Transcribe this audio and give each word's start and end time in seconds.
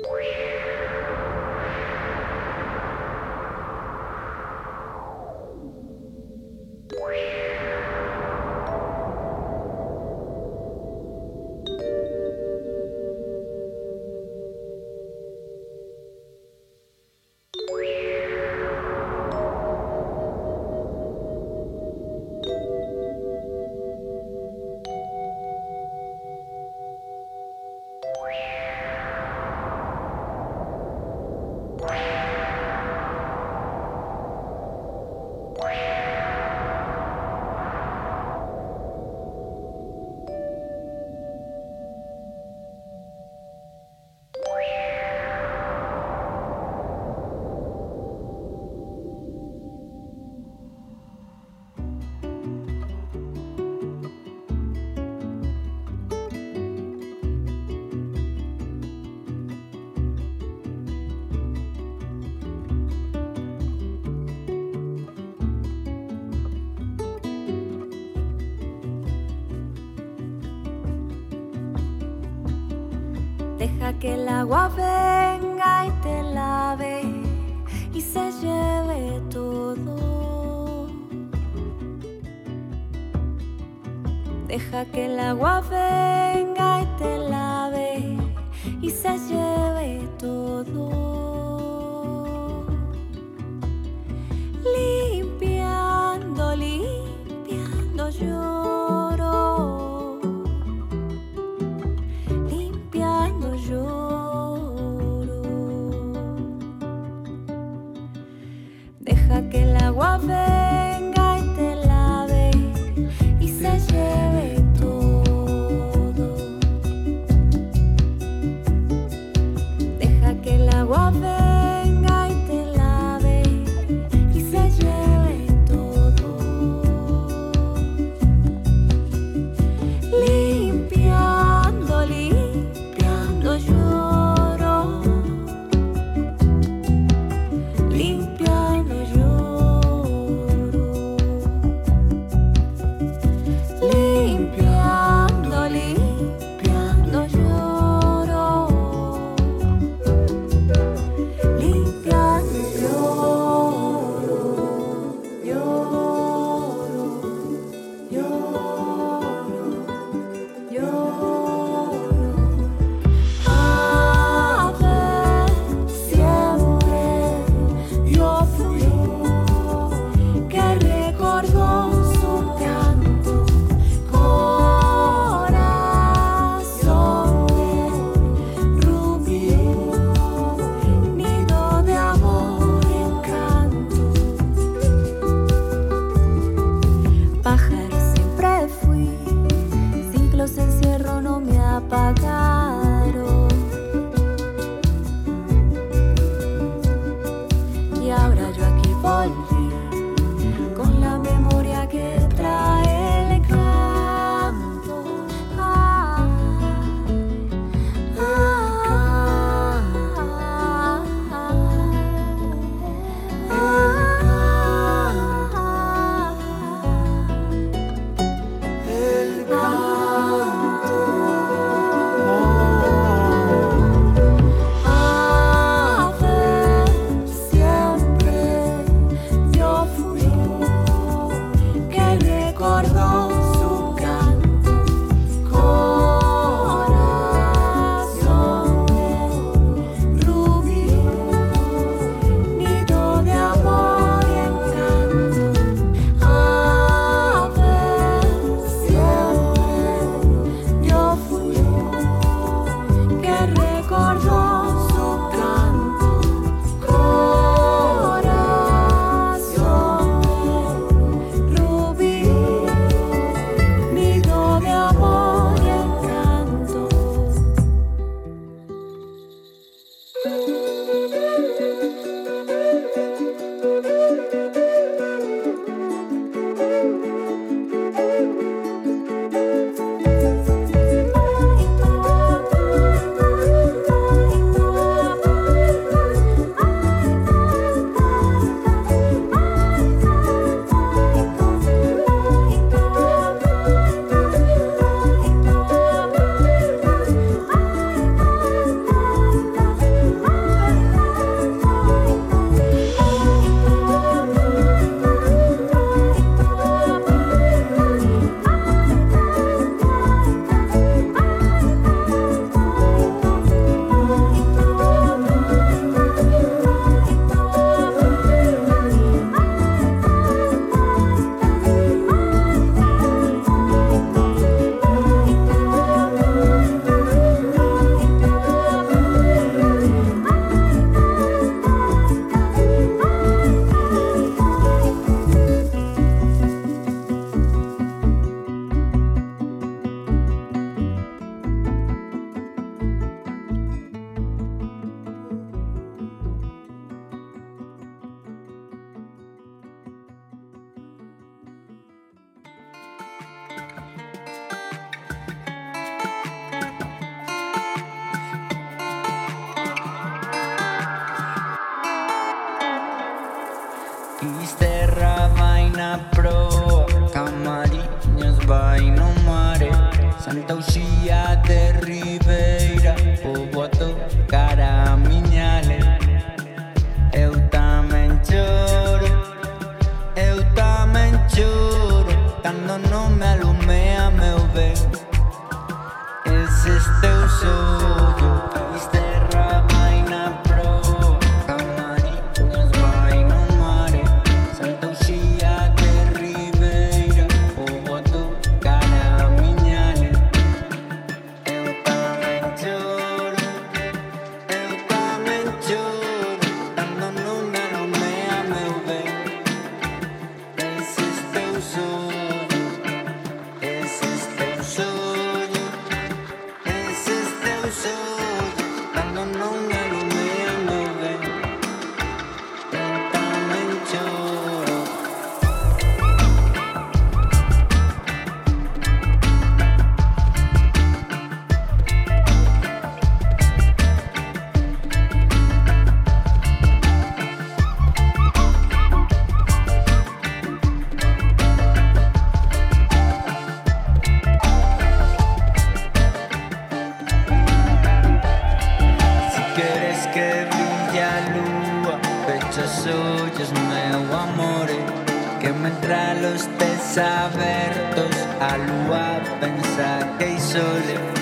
Wow. 0.00 0.43
que 74.04 74.12
el 74.12 74.28
agua 74.28 74.68
venga 74.68 75.86
y 75.86 75.90
te 76.02 76.22
lave 76.24 77.04
y 77.94 78.02
se 78.02 78.30
lleve 78.42 79.22
todo. 79.30 80.88
Deja 84.46 84.84
que 84.92 85.06
el 85.06 85.18
agua 85.18 85.62
venga. 85.70 86.53
Mentre 455.86 456.22
los 456.22 456.46
tes 456.58 456.98
abertos 456.98 458.16
a 458.40 458.56
lúa 458.56 459.20
pensa 459.40 460.16
que 460.18 460.24
hai 460.24 461.13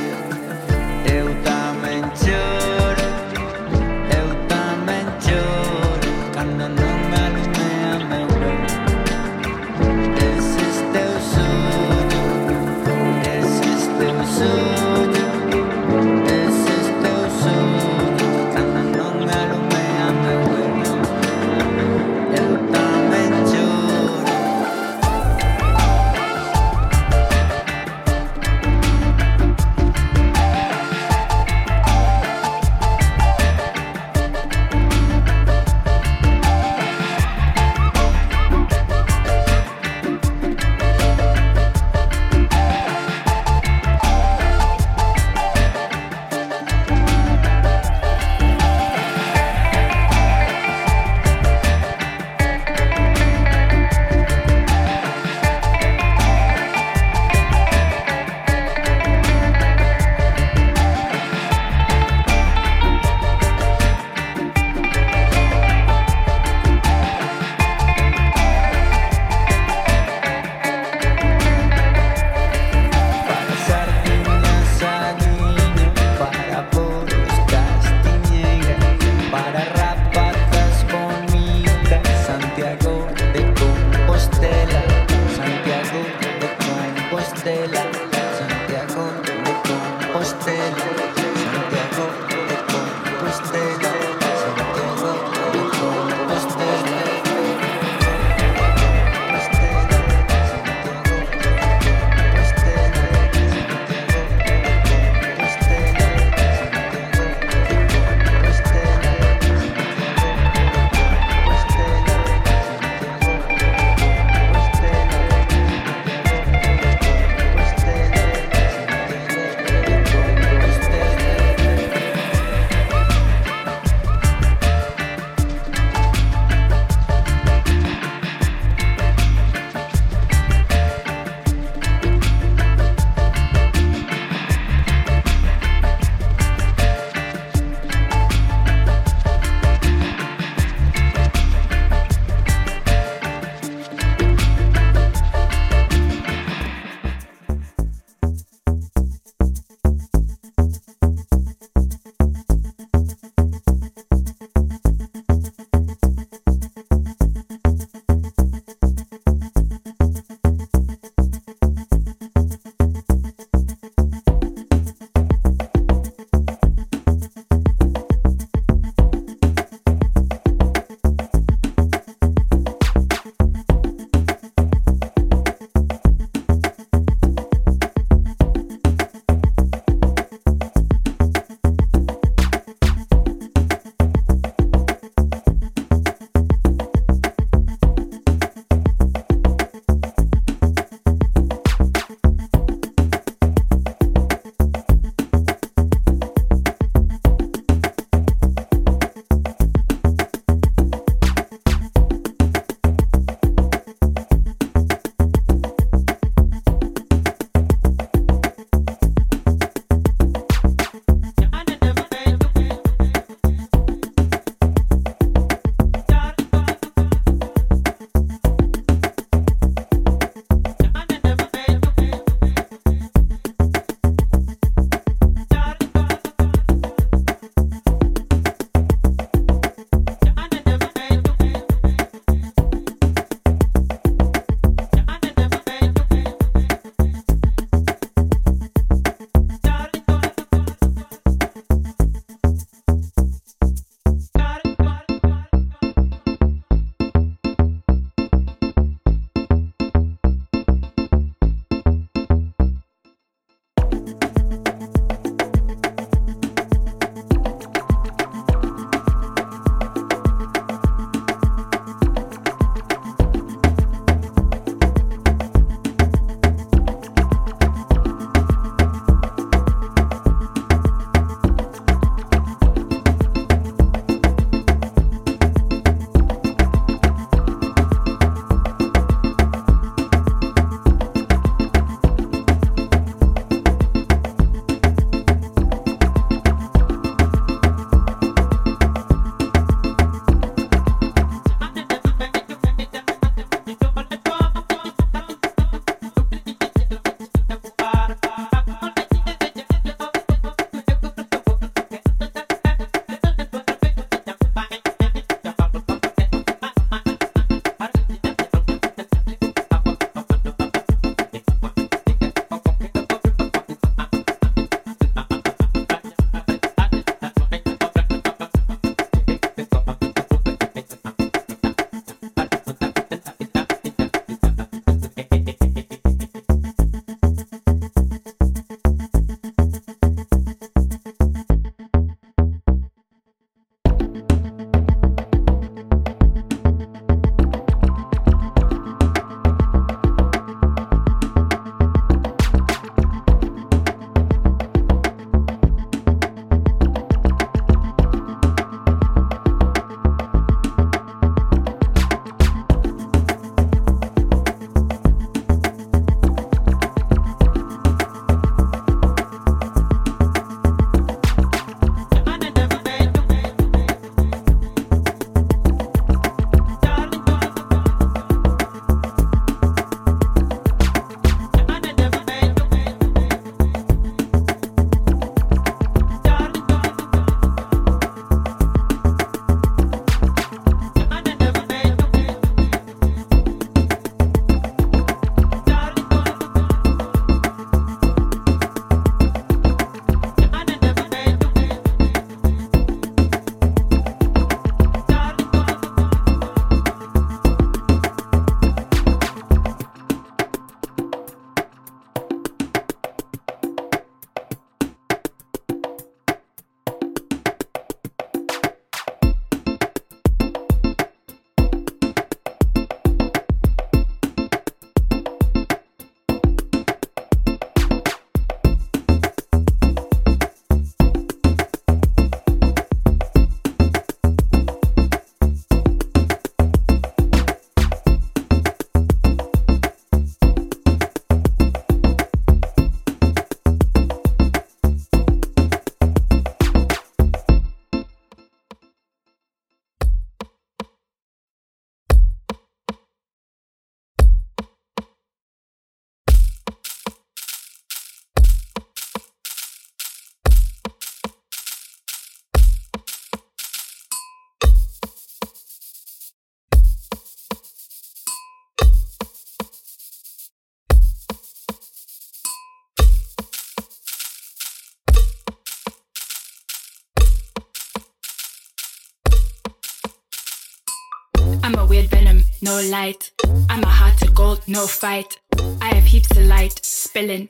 no 472.62 472.80
light. 472.80 473.32
I'm 473.68 473.82
a 473.82 473.86
heart 473.86 474.22
of 474.22 474.34
gold, 474.34 474.60
no 474.68 474.86
fight. 474.86 475.38
I 475.80 475.94
have 475.94 476.04
heaps 476.04 476.30
of 476.30 476.44
light, 476.44 476.78
spilling, 476.84 477.48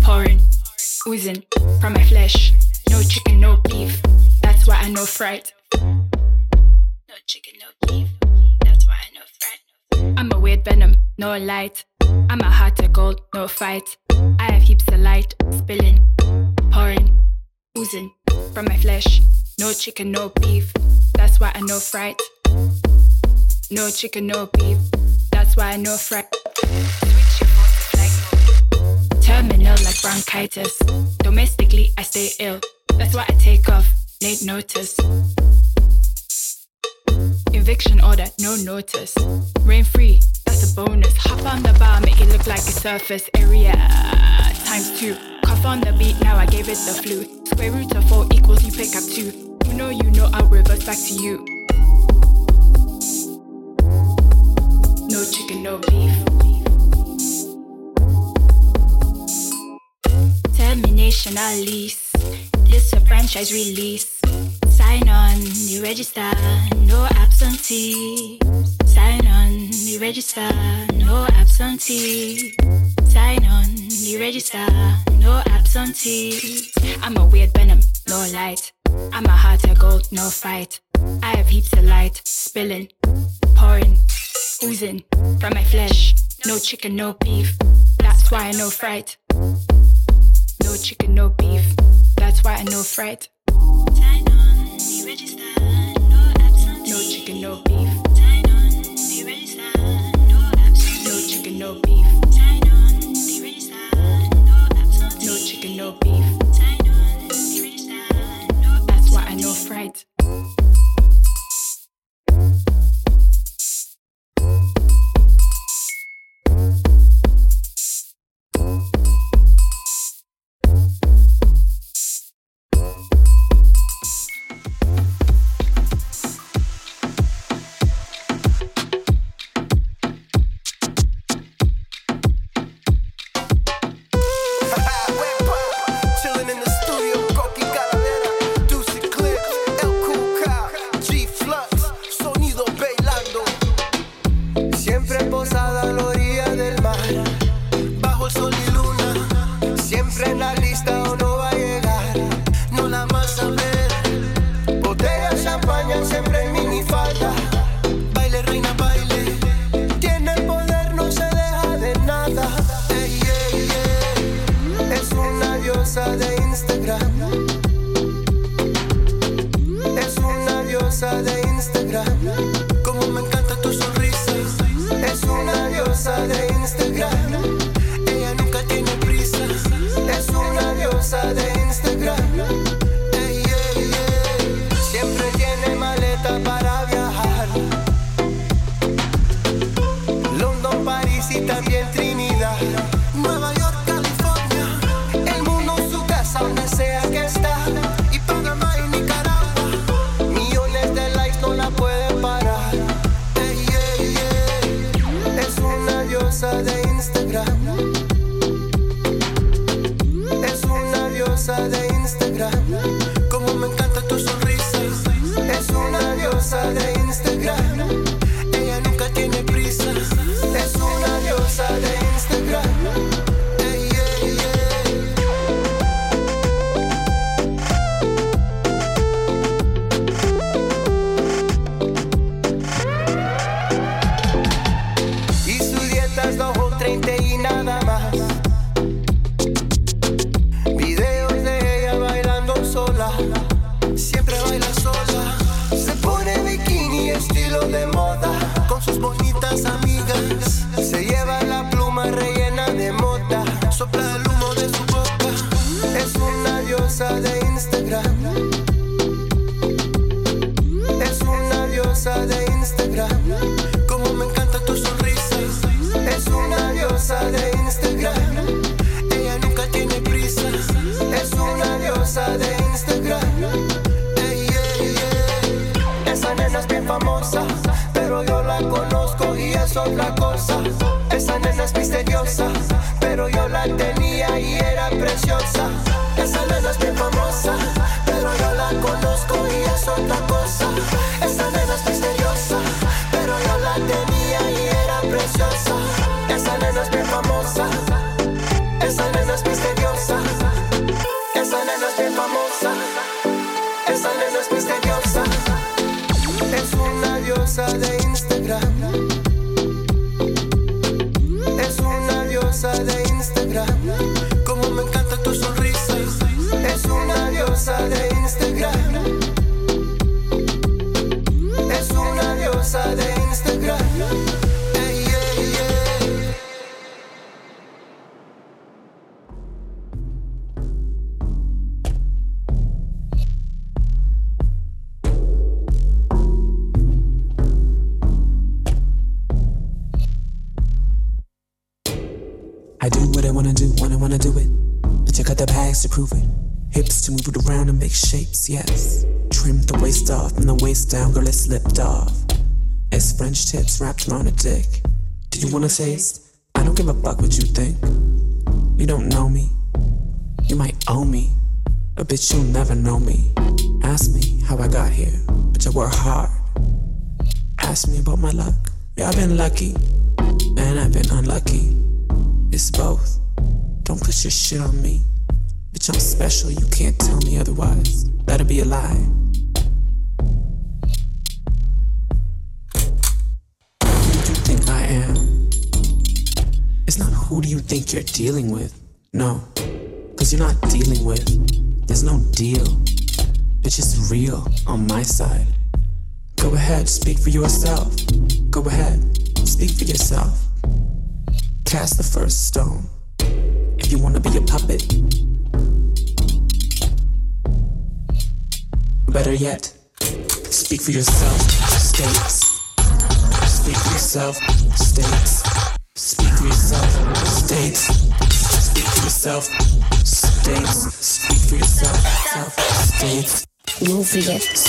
pouring, 0.00 0.40
oozing 1.06 1.44
from 1.80 1.92
my 1.92 2.02
flesh. 2.04 2.54
No 2.90 3.02
chicken, 3.02 3.40
no 3.40 3.58
beef. 3.68 4.00
That's 4.42 4.66
why 4.66 4.76
I 4.76 4.88
know 4.90 5.04
fright. 5.04 5.52
No 5.74 7.14
chicken, 7.26 7.54
no 7.60 7.86
beef. 7.86 8.08
That's 8.64 8.86
why 8.86 8.94
I 8.94 9.14
know 9.14 9.26
fright. 9.38 10.18
I'm 10.18 10.32
a 10.32 10.40
weird 10.40 10.64
venom, 10.64 10.96
no 11.18 11.36
light. 11.36 11.84
I'm 12.00 12.40
a 12.40 12.50
heart 12.50 12.78
of 12.80 12.92
gold, 12.92 13.20
no 13.34 13.46
fight. 13.48 13.98
I 14.10 14.52
have 14.52 14.62
heaps 14.62 14.88
of 14.88 15.00
light, 15.00 15.34
spilling, 15.50 16.00
pouring, 16.70 17.14
oozing 17.76 18.10
from 18.54 18.64
my 18.64 18.78
flesh. 18.78 19.20
No 19.60 19.72
chicken, 19.72 20.10
no 20.10 20.30
beef. 20.40 20.72
That's 21.14 21.38
why 21.38 21.52
I 21.54 21.60
know 21.60 21.78
fright. 21.78 22.20
No 23.70 23.90
chicken, 23.90 24.26
no 24.26 24.46
beef. 24.46 24.78
That's 25.30 25.54
why 25.54 25.72
flight 27.92 28.12
mode. 28.72 29.22
Terminal 29.22 29.76
like 29.84 30.00
bronchitis. 30.00 30.78
Domestically, 31.18 31.90
I 31.98 32.02
stay 32.02 32.30
ill. 32.40 32.60
That's 32.96 33.14
why 33.14 33.26
I 33.28 33.32
take 33.34 33.68
off, 33.68 33.86
late 34.22 34.42
notice. 34.42 34.98
Eviction 37.52 38.00
order, 38.00 38.24
no 38.40 38.56
notice. 38.56 39.14
Rain 39.60 39.84
free, 39.84 40.20
that's 40.46 40.72
a 40.72 40.74
bonus. 40.74 41.14
Hop 41.18 41.44
on 41.52 41.62
the 41.62 41.74
bar, 41.78 42.00
make 42.00 42.18
it 42.22 42.28
look 42.28 42.46
like 42.46 42.60
a 42.60 42.72
surface 42.72 43.28
area. 43.36 43.74
Times 44.64 44.98
two. 44.98 45.14
Cough 45.44 45.66
on 45.66 45.80
the 45.80 45.92
beat, 45.98 46.18
now 46.22 46.36
I 46.36 46.46
gave 46.46 46.70
it 46.70 46.78
the 46.86 46.94
flu. 47.02 47.44
Square 47.44 47.72
root 47.72 47.94
of 47.94 48.08
four 48.08 48.26
equals 48.32 48.64
you 48.64 48.72
pick 48.72 48.96
up 48.96 49.04
two. 49.04 49.58
You 49.66 49.74
know, 49.74 49.90
you 49.90 50.10
know, 50.12 50.30
I'll 50.32 50.48
reverse 50.48 50.84
back 50.86 50.96
to 50.96 51.14
you. 51.14 51.44
No 55.10 55.24
chicken, 55.24 55.62
no 55.62 55.78
beef. 55.78 56.12
Termination, 60.56 61.38
I 61.38 61.56
lease. 61.64 62.12
This 62.68 62.92
a 62.92 63.00
franchise 63.00 63.52
release. 63.52 64.20
Sign 64.68 65.08
on, 65.08 65.36
you 65.40 65.82
register, 65.82 66.30
no 66.86 67.08
absentee. 67.16 68.38
Sign 68.84 69.26
on, 69.26 69.70
you 69.72 69.98
register, 69.98 70.50
no 70.94 71.26
absentee. 71.32 72.54
Sign 73.04 73.44
on, 73.46 73.66
you 73.76 74.18
register, 74.20 74.66
no 75.14 75.42
absentee. 75.46 76.70
I'm 77.02 77.16
a 77.16 77.24
weird 77.24 77.52
venom, 77.54 77.80
no 78.08 78.28
light. 78.32 78.72
I'm 79.12 79.24
a 79.24 79.36
heart 79.44 79.64
of 79.64 79.78
gold, 79.78 80.06
no 80.12 80.28
fight. 80.28 80.80
I 81.22 81.36
have 81.36 81.48
heaps 81.48 81.72
of 81.72 81.84
light, 81.84 82.20
spilling, 82.24 82.88
pouring, 83.56 83.96
oozing 84.62 85.02
from 85.40 85.54
my 85.54 85.64
flesh. 85.64 86.14
No 86.46 86.58
chicken, 86.58 86.96
no 86.96 87.14
beef. 87.14 87.56
That's 87.98 88.30
why 88.30 88.48
I 88.48 88.52
know 88.52 88.70
fright. 88.70 89.16
No 90.64 90.76
chicken, 90.76 91.14
no 91.14 91.28
beef. 91.30 91.64
That's 92.16 92.42
why 92.44 92.54
I 92.54 92.62
know 92.64 92.82
fright. 92.82 93.28
Sign 93.50 94.28
on, 94.28 94.78
you 94.78 95.06
register, 95.06 95.42
no 95.60 96.32
absentee. 96.40 96.90
No 96.90 97.00
chicken, 97.00 97.40
no 97.40 97.62
beef. 97.64 97.88
Sign 98.16 98.44
on, 98.50 98.70
you 98.96 99.26
register, 99.26 99.78
no 100.28 100.50
absentee. 100.58 101.04
No 101.04 101.20
chicken, 101.28 101.58
no 101.58 101.74
beef. 101.80 102.06
Sign 102.32 102.68
on, 102.72 103.14
you 103.14 103.42
register, 103.42 103.74
no 103.94 104.68
absentee. 104.76 105.26
No 105.26 105.36
chicken, 105.38 105.76
no 105.76 105.92
beef. 105.92 106.27
music. 354.48 354.82
Did 355.30 355.42
you 355.42 355.52
wanna 355.52 355.68
taste? 355.68 356.17
Speak 397.18 397.34
for 397.34 397.40
yourself. 397.40 397.96
Go 398.48 398.62
ahead, 398.62 399.02
speak 399.38 399.72
for 399.72 399.82
yourself. 399.82 400.38
Cast 401.64 401.96
the 401.96 402.04
first 402.04 402.46
stone 402.46 402.88
if 403.76 403.90
you 403.90 403.98
want 403.98 404.14
to 404.14 404.20
be 404.20 404.36
a 404.36 404.40
puppet. 404.40 404.86
Better 409.08 409.34
yet, 409.34 409.64
speak 410.48 410.80
for 410.80 410.92
yourself, 410.92 411.40
states. 411.72 412.60
Speak 413.50 413.76
for 413.76 413.92
yourself, 413.92 414.36
states. 414.76 415.42
Speak 415.96 416.28
for 416.38 416.44
yourself, 416.46 417.16
states. 417.26 417.80
Speak 418.30 418.84
for 418.84 419.02
yourself, 419.02 419.44
states. 420.06 420.94
Speak 421.04 421.38
for 421.48 421.56
yourself, 421.56 422.60
states. 422.94 423.46
Move 423.82 424.08
it. 424.14 424.67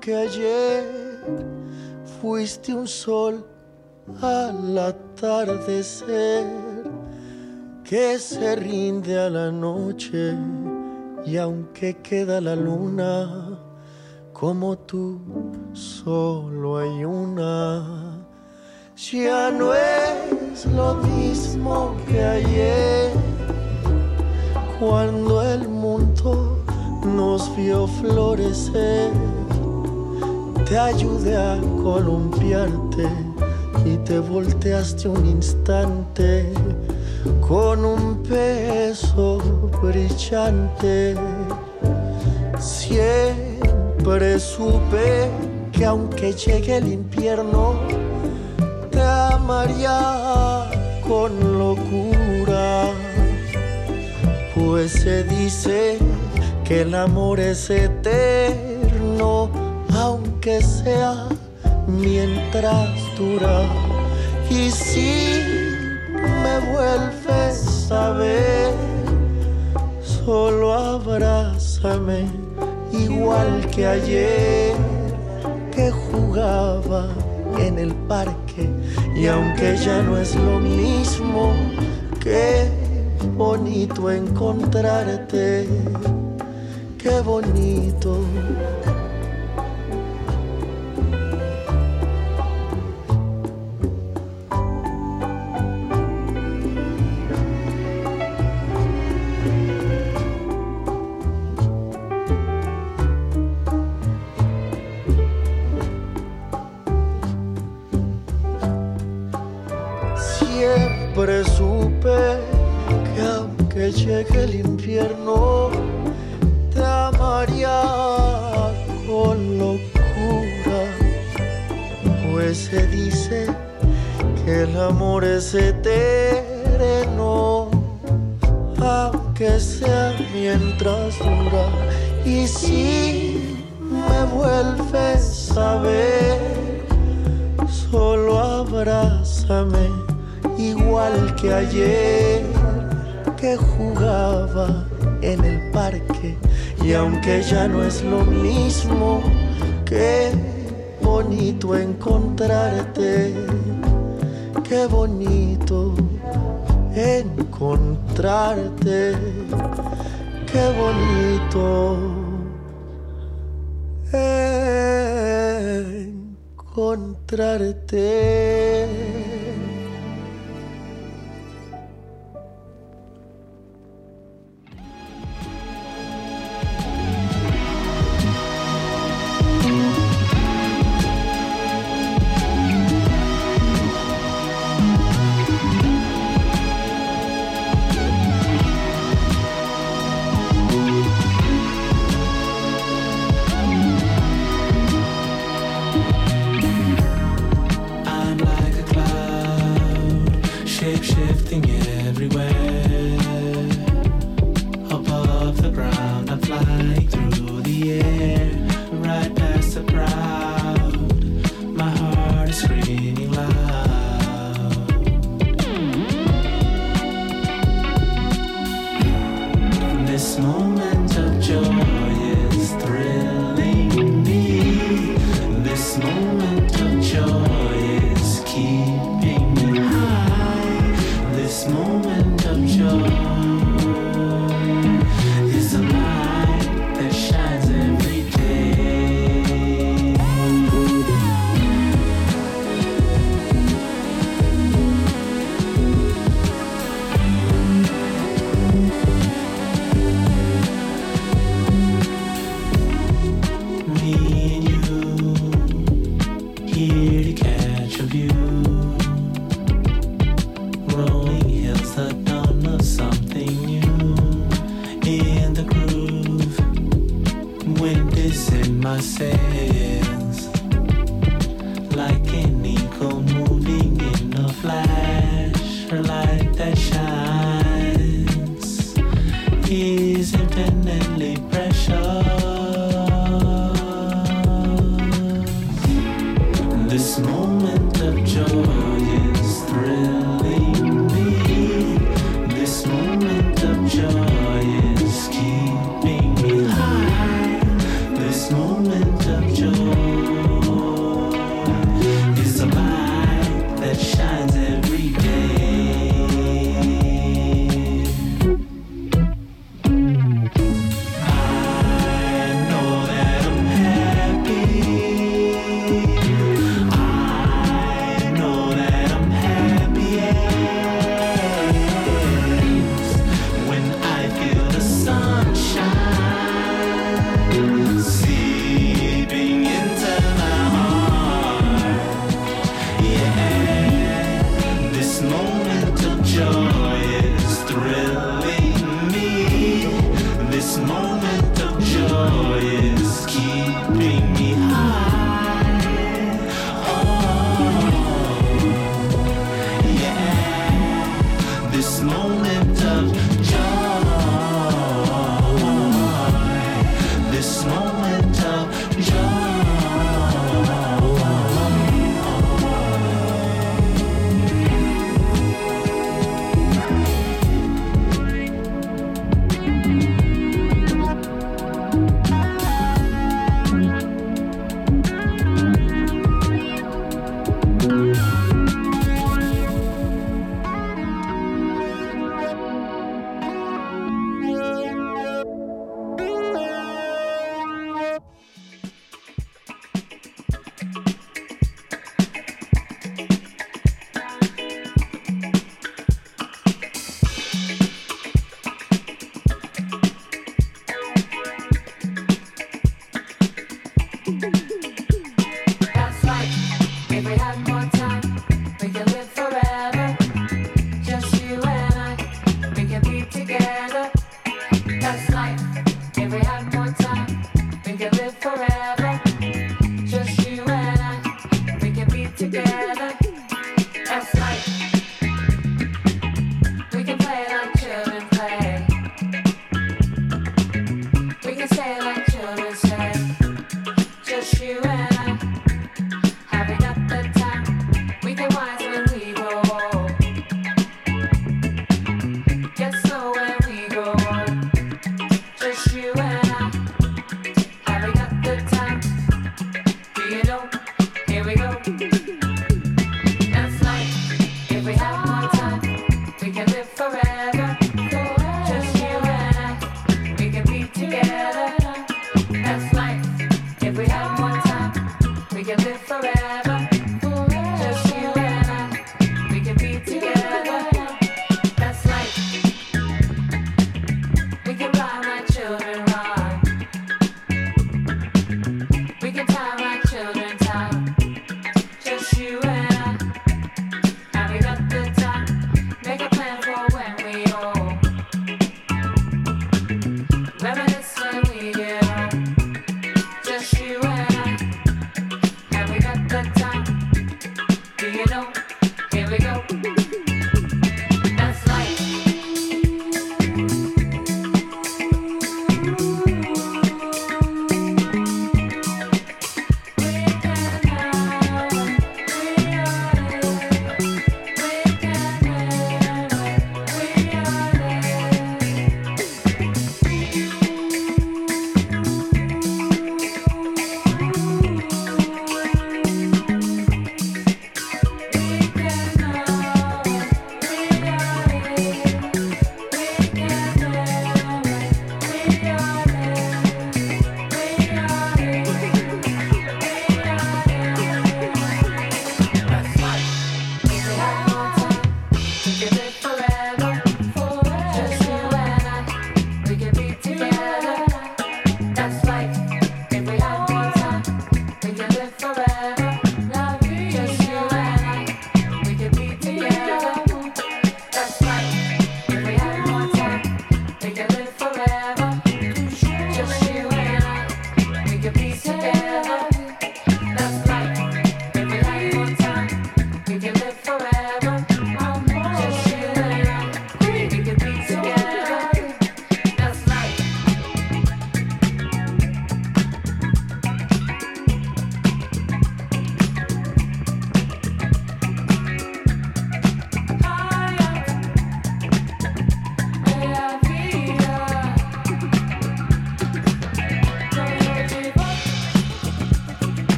Que 0.00 0.14
ayer. 0.14 0.84
Fuiste 2.20 2.74
un 2.74 2.86
sol 2.88 3.44
al 4.20 4.76
atardecer 4.78 6.44
que 7.84 8.18
se 8.18 8.56
rinde 8.56 9.18
a 9.18 9.30
la 9.30 9.52
noche 9.52 10.34
y 11.24 11.36
aunque 11.36 11.96
queda 11.98 12.40
la 12.40 12.56
luna, 12.56 13.58
como 14.32 14.76
tú 14.78 15.20
solo 15.72 16.78
hay 16.78 17.04
una. 17.04 18.18
Ya 19.12 19.50
no 19.50 19.72
es 19.74 20.66
lo 20.66 20.94
mismo 20.94 21.96
que 22.08 22.22
ayer, 22.22 23.12
cuando 24.80 25.42
el 25.42 25.68
mundo 25.68 26.64
nos 27.04 27.54
vio 27.56 27.86
florecer. 27.86 29.12
Te 30.68 30.76
ayudé 30.76 31.34
a 31.34 31.58
columpiarte 31.82 33.08
y 33.86 33.96
te 34.04 34.18
volteaste 34.18 35.08
un 35.08 35.24
instante 35.24 36.52
con 37.40 37.86
un 37.86 38.22
peso 38.22 39.38
brillante. 39.82 41.16
Siempre 42.58 44.38
supe 44.38 45.30
que 45.72 45.86
aunque 45.86 46.34
llegue 46.34 46.76
el 46.76 46.92
infierno, 46.92 47.76
te 48.90 49.00
amaría 49.00 50.68
con 51.08 51.58
locura. 51.58 52.90
Pues 54.54 54.92
se 54.92 55.24
dice 55.24 55.96
que 56.62 56.82
el 56.82 56.94
amor 56.94 57.40
es 57.40 57.70
eterno, 57.70 59.67
aunque 60.48 60.64
sea 60.64 61.28
mientras 61.86 62.88
dura. 63.16 63.62
Y 64.50 64.70
si 64.70 65.42
me 66.16 66.72
vuelves 66.72 67.90
a 67.90 68.10
ver, 68.10 68.72
solo 70.02 70.72
abrázame 70.72 72.26
igual 72.92 73.66
que 73.70 73.86
ayer 73.86 74.74
que 75.70 75.90
jugaba 75.90 77.08
en 77.58 77.78
el 77.78 77.94
parque 77.94 78.68
y 79.14 79.26
aunque 79.26 79.76
ya 79.76 80.02
no 80.02 80.16
es 80.16 80.34
lo 80.34 80.58
mismo, 80.60 81.52
qué 82.20 82.68
bonito 83.36 84.10
encontrarte, 84.10 85.68
qué 86.98 87.20
bonito. 87.20 88.18
Es 125.38 125.54
eterno, 125.54 127.20
aunque 128.82 129.60
sea 129.60 130.12
mientras 130.34 131.16
dura. 131.20 131.68
Y 132.24 132.48
si 132.48 133.56
me 133.80 134.24
vuelves 134.34 135.56
a 135.56 135.76
ver, 135.76 136.40
solo 137.68 138.36
abrázame 138.40 139.88
igual 140.58 141.36
que 141.36 141.54
ayer 141.54 142.42
que 143.36 143.56
jugaba 143.56 144.88
en 145.22 145.44
el 145.44 145.70
parque 145.70 146.36
y 146.82 146.94
aunque 146.94 147.42
ya 147.42 147.68
no 147.68 147.84
es 147.84 148.02
lo 148.02 148.24
mismo 148.24 149.22
qué 149.84 150.32
bonito 151.00 151.76
encontrarte 151.76 153.32
qué 154.68 154.86
bonito 154.86 155.94
encontrarte. 156.94 158.16
Qué 160.50 160.64
bonito 160.78 161.96
encontrarte 166.78 167.98